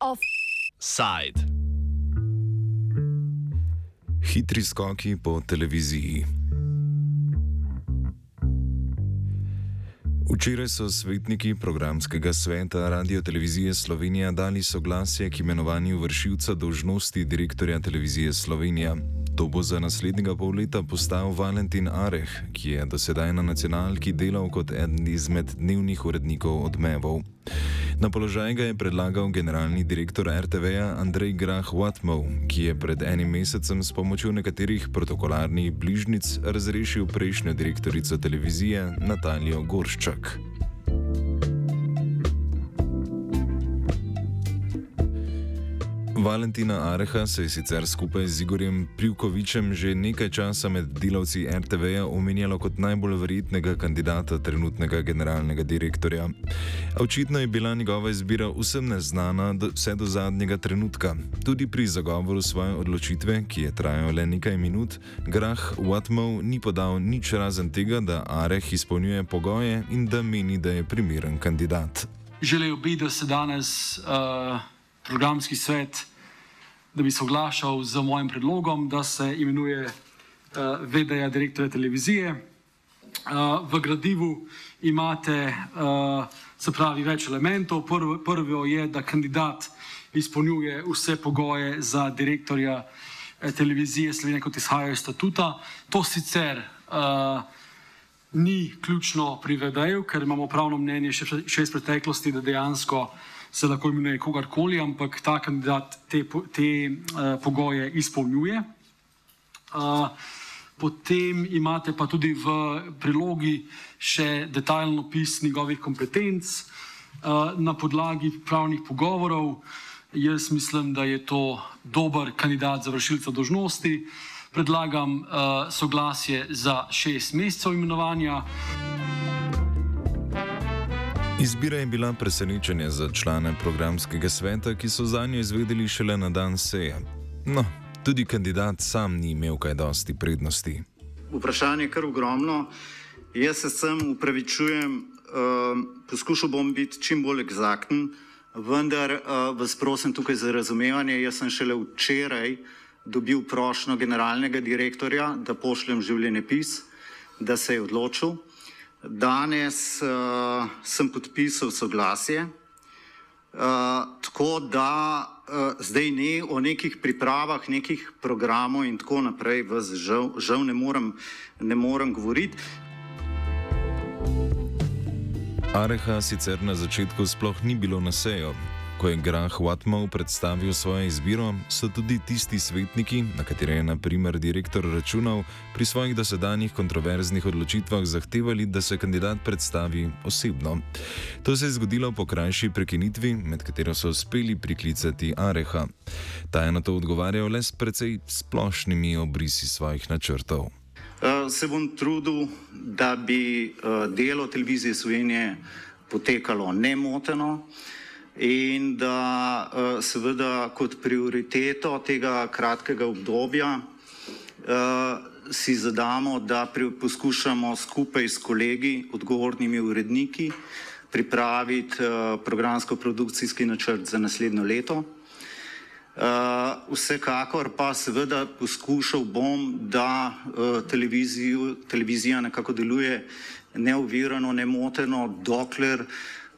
[0.00, 1.40] Offside.
[4.22, 6.26] Hitri skoki po televiziji.
[10.34, 17.80] Včeraj so svetniki programskega sveta Radio Televizije Slovenija dali soglasje k imenovanju vršilca dožnosti direktorja
[17.80, 18.96] Televizije Slovenija.
[19.36, 24.12] To bo za naslednjega pol leta postal Valentin Areh, ki je do sedaj na nacionalki
[24.12, 27.20] delal kot eden izmed dnevnih urednikov odmevov.
[28.00, 33.28] Na položaj ga je predlagal generalni direktor RTV-ja Andrej Grah Watmov, ki je pred enim
[33.28, 40.55] mesecem s pomočjo nekaterih protokolarnih bližnic razrešil prejšnjo direktorico televizije Natalijo Gorščak.
[46.26, 52.06] Valentina Areha se je sicer skupaj z Igorjem Privkovičem že nekaj časa med delavci RTV-ja
[52.06, 56.26] omenjalo kot najbolj verjetnega kandidata trenutnega generalnega direktorja.
[56.96, 61.14] A očitno je bila njegova izbira vsem neznana do, vse do zadnjega trenutka.
[61.44, 66.98] Tudi pri zagovoru svoje odločitve, ki je trajal le nekaj minut, Grah Watmov ni podal
[66.98, 72.08] nič razen tega, da Areh izpolnjuje pogoje in da meni, da je primeren kandidat.
[72.42, 73.98] Želel bi, da se danes.
[73.98, 74.74] Uh
[75.08, 76.06] programski svet,
[76.96, 79.90] da bi soglašal z mojim predlogom, da se imenuje uh,
[80.56, 82.30] eh, VD-ja direktorja televizije.
[82.32, 84.46] Uh, v gradivu
[84.82, 86.24] imate uh,
[86.58, 87.84] se pravi več elementov.
[87.86, 89.68] Prvo, prvo je, da kandidat
[90.14, 92.86] izpolnjuje vse pogoje za direktorja
[93.56, 95.52] televizije Slovenije, kot izhajajo iz statuta.
[95.90, 97.42] To sicer uh,
[98.32, 103.35] ni ključno pri VD-ju, ker imamo pravno mnenje še, še iz preteklosti, da dejansko uh,
[103.50, 108.62] se lahko imenuje kogarkoli, ampak ta kandidat te, te uh, pogoje izpolnjuje.
[109.74, 110.08] Uh,
[110.78, 112.46] potem imate pa tudi v
[113.00, 113.64] prilogi
[113.98, 119.62] še detajlen opis njegovih kompetenc uh, na podlagi pravnih pogovorov.
[120.12, 124.06] Jaz mislim, da je to dober kandidat za vršilca dožnosti.
[124.52, 128.42] Predlagam uh, soglasje za šest mesecev imenovanja.
[131.40, 136.30] Izbira je bila presenečenje za člane programskega sveta, ki so za njo izvedeli šele na
[136.30, 136.96] dan seje.
[137.46, 137.64] No,
[138.04, 140.82] tudi kandidat sam ni imel kaj dosti prednosti.
[141.32, 142.70] Vprašanje je kar ogromno.
[143.34, 145.04] Jaz se sem upravičujem, uh,
[146.10, 148.08] poskušal bom biti čim bolj eksakten,
[148.54, 151.20] vendar uh, vas prosim tukaj za razumevanje.
[151.22, 152.56] Jaz sem šele včeraj
[153.04, 156.80] dobil prošlo generalnega direktorja, da pošljem življenjepis,
[157.40, 158.38] da se je odločil.
[159.08, 163.60] Danes uh, sem podpisal soglasje, uh,
[164.22, 170.34] tako da uh, zdaj ne o nekih pripravah, nekih programov in tako naprej, vas žal,
[170.38, 171.14] žal ne, morem,
[171.60, 172.58] ne morem govoriti.
[175.74, 178.54] Areha sicer na začetku sploh ni bilo na sejo,
[178.96, 184.38] Ko je Grah Watmov predstavil svojo izbiro, so tudi tisti svetniki, na katere je naprimer
[184.38, 190.80] direktor računal, pri svojih dosedanjih kontroverznih odločitvah zahtevali, da se kandidat predstavi osebno.
[191.42, 195.86] To se je zgodilo po krajši prekinitvi, med katero so uspeli priklicati Areha.
[196.50, 200.72] Ta je na to odgovarjal le s precej splošnimi obrisi svojih načrtov.
[201.20, 205.56] Uh, se bom trudil, da bi uh, delo televizije Slovenije
[206.10, 207.66] potekalo nemoteno
[208.38, 214.72] in da uh, seveda kot prioriteto tega kratkega obdobja uh,
[215.50, 216.66] si zadamo, da
[217.00, 220.50] poskušamo skupaj s kolegi, odgovornimi uredniki,
[221.10, 225.04] pripraviti uh, programsko-produkcijski načrt za naslednjo leto.
[226.88, 230.80] Vsekakor pa seveda poskušal bom, da uh,
[231.88, 233.28] televizija nekako deluje
[233.74, 236.04] neovirano, nemoteno, dokler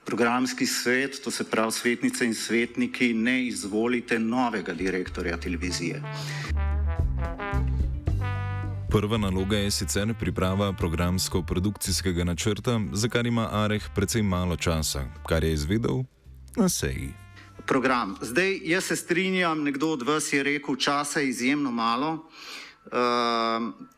[0.08, 6.02] programski svet, to se pravi svetnice in svetniki, ne izvolite novega direktorja televizije.
[8.90, 15.44] Prva naloga je sicer priprava programsko-produkcijskega načrta, za kar ima Areh precej malo časa, kar
[15.44, 16.02] je izvedel
[16.56, 17.12] na seji.
[17.66, 18.16] Program.
[18.22, 22.12] Zdaj, jaz se strinjam, nekdo od vas je rekel, časa je izjemno malo.
[22.12, 22.67] Uh,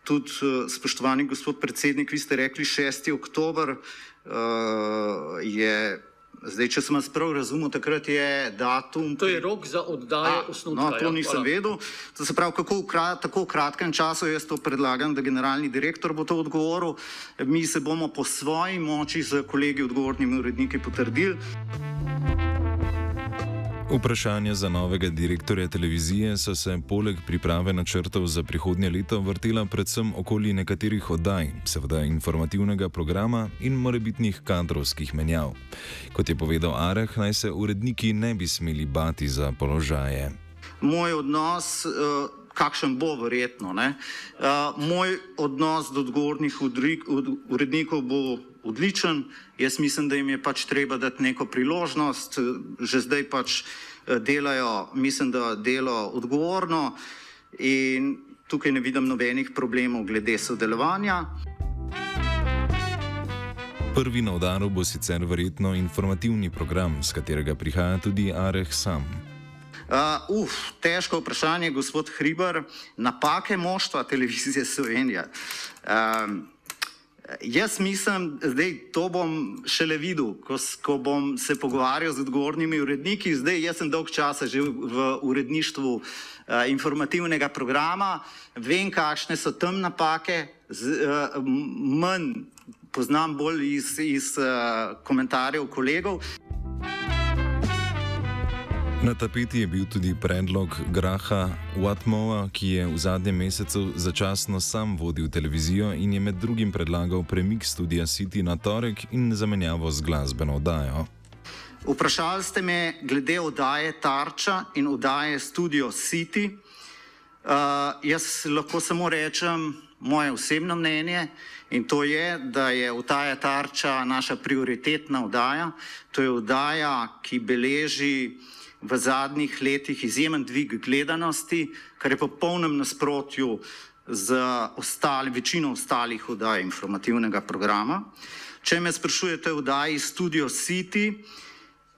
[0.04, 0.30] tudi,
[0.68, 3.12] spoštovani gospod predsednik, vi ste rekli 6.
[3.14, 6.02] oktober, uh, je,
[6.42, 9.14] zdaj, če sem vas prav razumel, takrat je datum.
[9.20, 10.90] To je rok za oddajo osnovnega.
[10.90, 11.46] No, to ja, nisem hvala.
[11.46, 11.78] vedel.
[12.16, 16.12] To se pravi, kako v krat, tako kratkem času jaz to predlagam, da generalni direktor
[16.12, 16.96] bo to odgovoril.
[17.46, 21.38] Mi se bomo po svoji moči z kolegi odgovornimi uredniki potrdili.
[23.92, 30.12] Vprašanja za novega direktorja televizije so se poleg priprave načrtov za prihodnje leto vrtela predvsem
[30.16, 35.54] okoli nekaterih oddaj, seveda informativnega programa in morebitnih kadrovskih menjav.
[36.12, 40.30] Kot je povedal Areh, naj se uredniki ne bi smeli bati za položaje.
[40.80, 41.84] Moj odnos.
[41.84, 43.72] Uh kakšen bo verjetno.
[43.72, 46.54] Uh, moj odnos do odgovornih
[47.48, 49.24] urednikov bo odličen.
[49.58, 52.38] Jaz mislim, da jim je pač treba dati neko priložnost,
[52.80, 56.96] že zdaj pač eh, delajo, mislim, da delo odgovorno
[57.58, 58.18] in
[58.48, 61.24] tukaj ne vidim nobenih problemov glede sodelovanja.
[63.94, 69.04] Prvi na udaru bo sicer verjetno informativni program, z katerega prihaja tudi Areh sam.
[69.90, 72.62] Uh, uf, težko vprašanje, gospod Hriber.
[72.96, 75.24] Napake moštva televizije Slovenija.
[75.82, 76.46] Um,
[77.40, 83.34] jaz mislim, da to bom šele videl, ko, ko bom se pogovarjal z odgovornimi uredniki.
[83.36, 86.02] Zdaj, jaz sem dolg časa že v uredništvu uh,
[86.68, 88.20] informativnega programa,
[88.56, 91.38] vem, kakšne so tam napake, z, uh,
[92.00, 92.46] manj
[92.90, 96.22] poznam bolj iz, iz uh, komentarjev kolegov.
[99.02, 104.96] Na tapeti je bil tudi predlog Graha Watmova, ki je v zadnjem mesecu začasno sam
[104.96, 110.00] vodil televizijo in je med drugim predlagal premik studia City na torek in zamenjavo z
[110.04, 111.06] glasbeno oddajo.
[111.86, 116.50] Vprašali ste me glede oddaje Tarča in oddaje Studio City.
[116.52, 117.50] Uh,
[118.04, 121.28] jaz lahko samo rečem moje osebno mnenje
[121.70, 125.70] in to je, da je oddaja Tarča naša prioritetna oddaja.
[126.12, 128.36] To je oddaja, ki beleži
[128.82, 131.68] v zadnjih letih izjemen dvig gledanosti,
[131.98, 133.60] kar je po polnem nasprotju
[134.06, 134.34] z
[134.76, 138.02] ostali, večino ostalih oddaj informativnega programa.
[138.62, 141.12] Če me sprašujete o oddaji Studio City,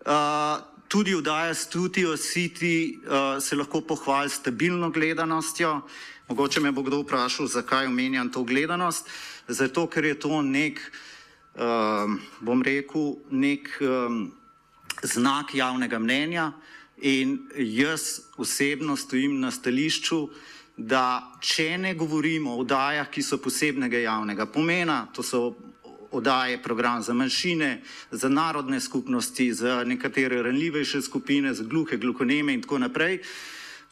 [0.06, 5.80] uh, tudi oddaja Studio City uh, se lahko pohvali s stabilno gledanostjo.
[6.28, 9.08] Mogoče me bo kdo vprašal, zakaj omenjam to gledanost.
[9.48, 10.78] Zato, ker je to nek,
[11.54, 14.32] uh, bom rekel, nek um,
[15.02, 16.52] znak javnega mnenja,
[17.02, 20.28] In jaz osebno stojim na stališču,
[20.76, 25.40] da če ne govorimo o oddajah, ki so posebnega javnega pomena, to so
[26.14, 32.62] oddaje program za manjšine, za narodne skupnosti, za nekatere ranljivejše skupine, za gluhe, gluhoneme in
[32.62, 33.18] tako naprej.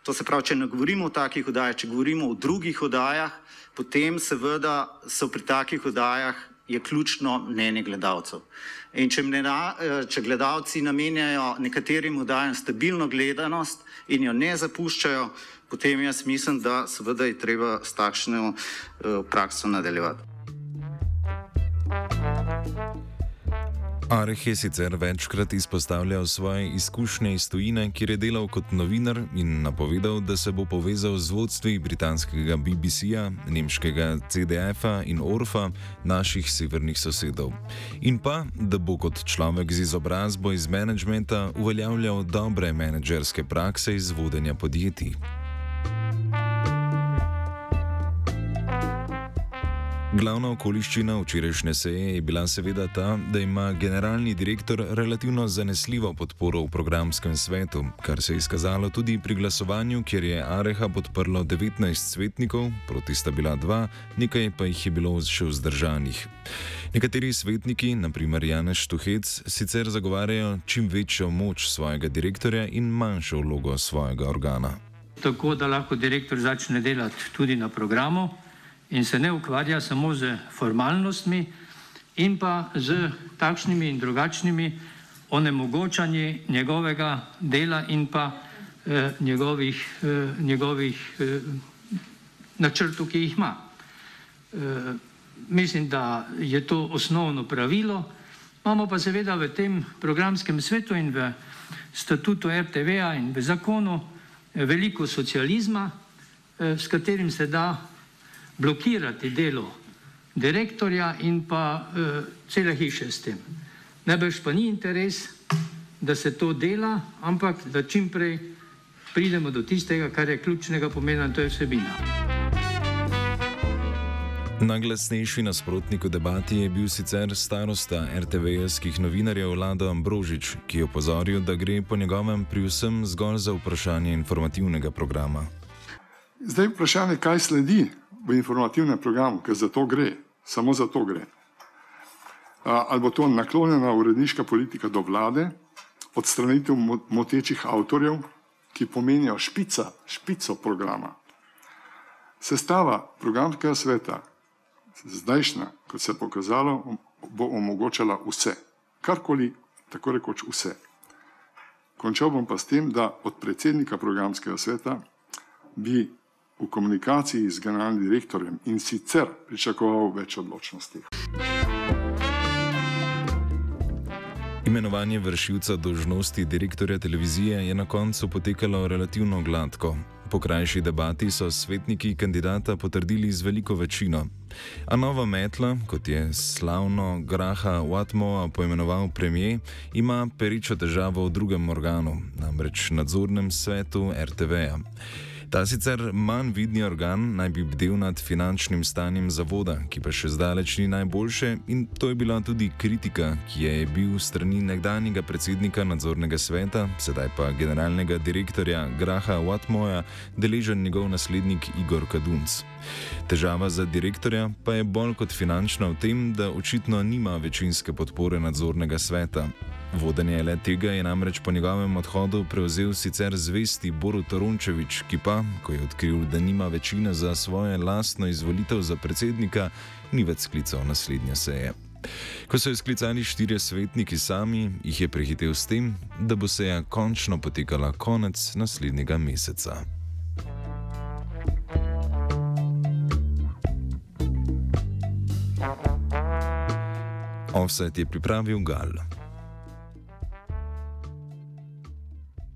[0.06, 3.35] To se pravi, če ne govorimo o takih oddajah, če govorimo o drugih oddajah,
[3.75, 8.46] potem seveda so pri takih oddajah je ključno mnenje gledalcev.
[8.92, 15.28] In če, mnena, eh, če gledalci namenjajo nekaterim oddajam stabilno gledanost in jo ne zapuščajo,
[15.70, 20.30] potem jaz mislim, da seveda je treba s takšno uh, prakso nadaljevati.
[24.10, 29.62] Areh je sicer večkrat izpostavljal svoje izkušnje iz tujine, kjer je delal kot novinar in
[29.62, 35.70] napovedal, da se bo povezal z vodstvi britanskega BBC-ja, nemškega CDF-a in Orfa,
[36.04, 37.52] naših severnih sosedov.
[38.00, 44.10] In pa, da bo kot človek z izobrazbo iz menedžmenta uveljavljal dobre menedžerske prakse iz
[44.10, 45.14] vodenja podjetij.
[50.10, 56.64] Glavna okoliščina včerajšnje seje je bila seveda ta, da ima generalni direktor relativno zanesljivo podporo
[56.64, 61.94] v programskem svetu, kar se je izkazalo tudi pri glasovanju, kjer je Areha podprlo 19
[61.94, 63.86] svetnikov, proti sta bila dva,
[64.16, 66.26] nekaj pa jih je bilo še vzdržanih.
[66.94, 73.79] Nekateri svetniki, naprimer Janeš Tuhec, sicer zagovarjajo čim večjo moč svojega direktorja in manjšo vlogo
[73.79, 74.74] svojega organa.
[75.22, 78.29] Tako da lahko direktor začne delati tudi na programu
[78.91, 81.47] in se ne ukvarja samo z formalnostmi
[82.17, 84.79] in pa z takšnimi in drugačnimi
[85.31, 88.32] onemogočanji njegovega dela in pa
[88.87, 91.41] eh, njegovih, eh, njegovih eh,
[92.59, 93.56] načrtov, ki jih ima.
[94.53, 94.94] Eh,
[95.49, 98.11] mislim, da je to osnovno pravilo.
[98.65, 101.32] Imamo pa seveda v tem programskem svetu in v
[101.93, 104.01] statutu RTV-a in v zakonu
[104.55, 105.91] eh, veliko socializma,
[106.59, 107.90] eh, s katerim se da
[108.60, 109.70] blokirati delo
[110.34, 113.38] direktorja in pa uh, cele hiše s tem.
[114.05, 115.29] Najbrž pa ni interes,
[116.00, 118.38] da se to dela, ampak da čim prej
[119.14, 121.90] pridemo do tistega, kar je ključnega pomena, in to je vsebina.
[124.60, 131.40] Najglasnejši nasprotnik v debati je bil sicer starosta RTV-skih novinarjev Lado Ambrožič, ki je opozoril,
[131.40, 135.46] da gre po njegovem pri vsem zgolj za vprašanje informativnega programa.
[136.40, 137.88] Zdaj vprašanje, kaj sledi
[138.27, 141.27] v informativnem programu, ker za to gre, samo za to gre.
[142.65, 145.50] Ali bo to naklonjena uredniška politika do vlade,
[146.15, 146.77] odstranitev
[147.08, 148.20] motečih avtorjev,
[148.72, 151.15] ki pomenijo špica, špico programa.
[152.41, 154.20] Sestava programskega sveta,
[155.05, 156.96] zdajšnja, kot se je pokazalo,
[157.29, 158.55] bo omogočala vse,
[159.00, 159.53] karkoli,
[159.89, 160.77] tako rekoč vse.
[162.00, 165.00] Končal bom pa s tem, da od predsednika programskega sveta
[165.77, 166.08] bi
[166.60, 171.05] v komunikaciji z generalnim direktorjem in sicer pričakoval več odločnosti.
[174.67, 179.96] Imenovanje vršilca dožnosti direktorja televizije je na koncu potekalo relativno gladko.
[180.31, 184.26] Po krajši debati so svetniki kandidata potrdili z veliko večino.
[184.86, 189.58] A nova metla, kot je slavno Graha Watmoa poimenoval premijer,
[189.94, 194.79] ima peričo težavo v drugem organu, namreč nadzornem svetu RTV-ja.
[195.50, 200.28] Ta sicer manj vidni organ naj bi bdel nad finančnim stanjem zavoda, ki pa še
[200.30, 205.82] zdaleč ni najboljše, in to je bila tudi kritika, ki je bil strani nekdanjega predsednika
[205.84, 210.04] nadzornega sveta, sedaj pa generalnega direktorja Graha Watmoja,
[210.38, 212.60] deležen njegov naslednik Igor Kadunc.
[213.26, 218.38] Težava za direktorja pa je bolj kot finančna v tem, da očitno nima večinske podpore
[218.38, 219.48] nadzornega sveta.
[219.93, 225.43] Vodenje le tega je namreč po njegovem odhodu prevzel sicer zvesti Borut Rončevič, ki pa,
[225.63, 229.70] ko je odkril, da nima večine za svojo lastno izvolitev za predsednika,
[230.13, 231.73] ni več sklical naslednje seje.
[232.49, 237.41] Ko so izklicali štirje svetniki sami, jih je prehitev s tem, da bo seja končno
[237.41, 239.82] potekala konec naslednjega meseca.
[247.53, 249.19] Offset je pripravil Gal.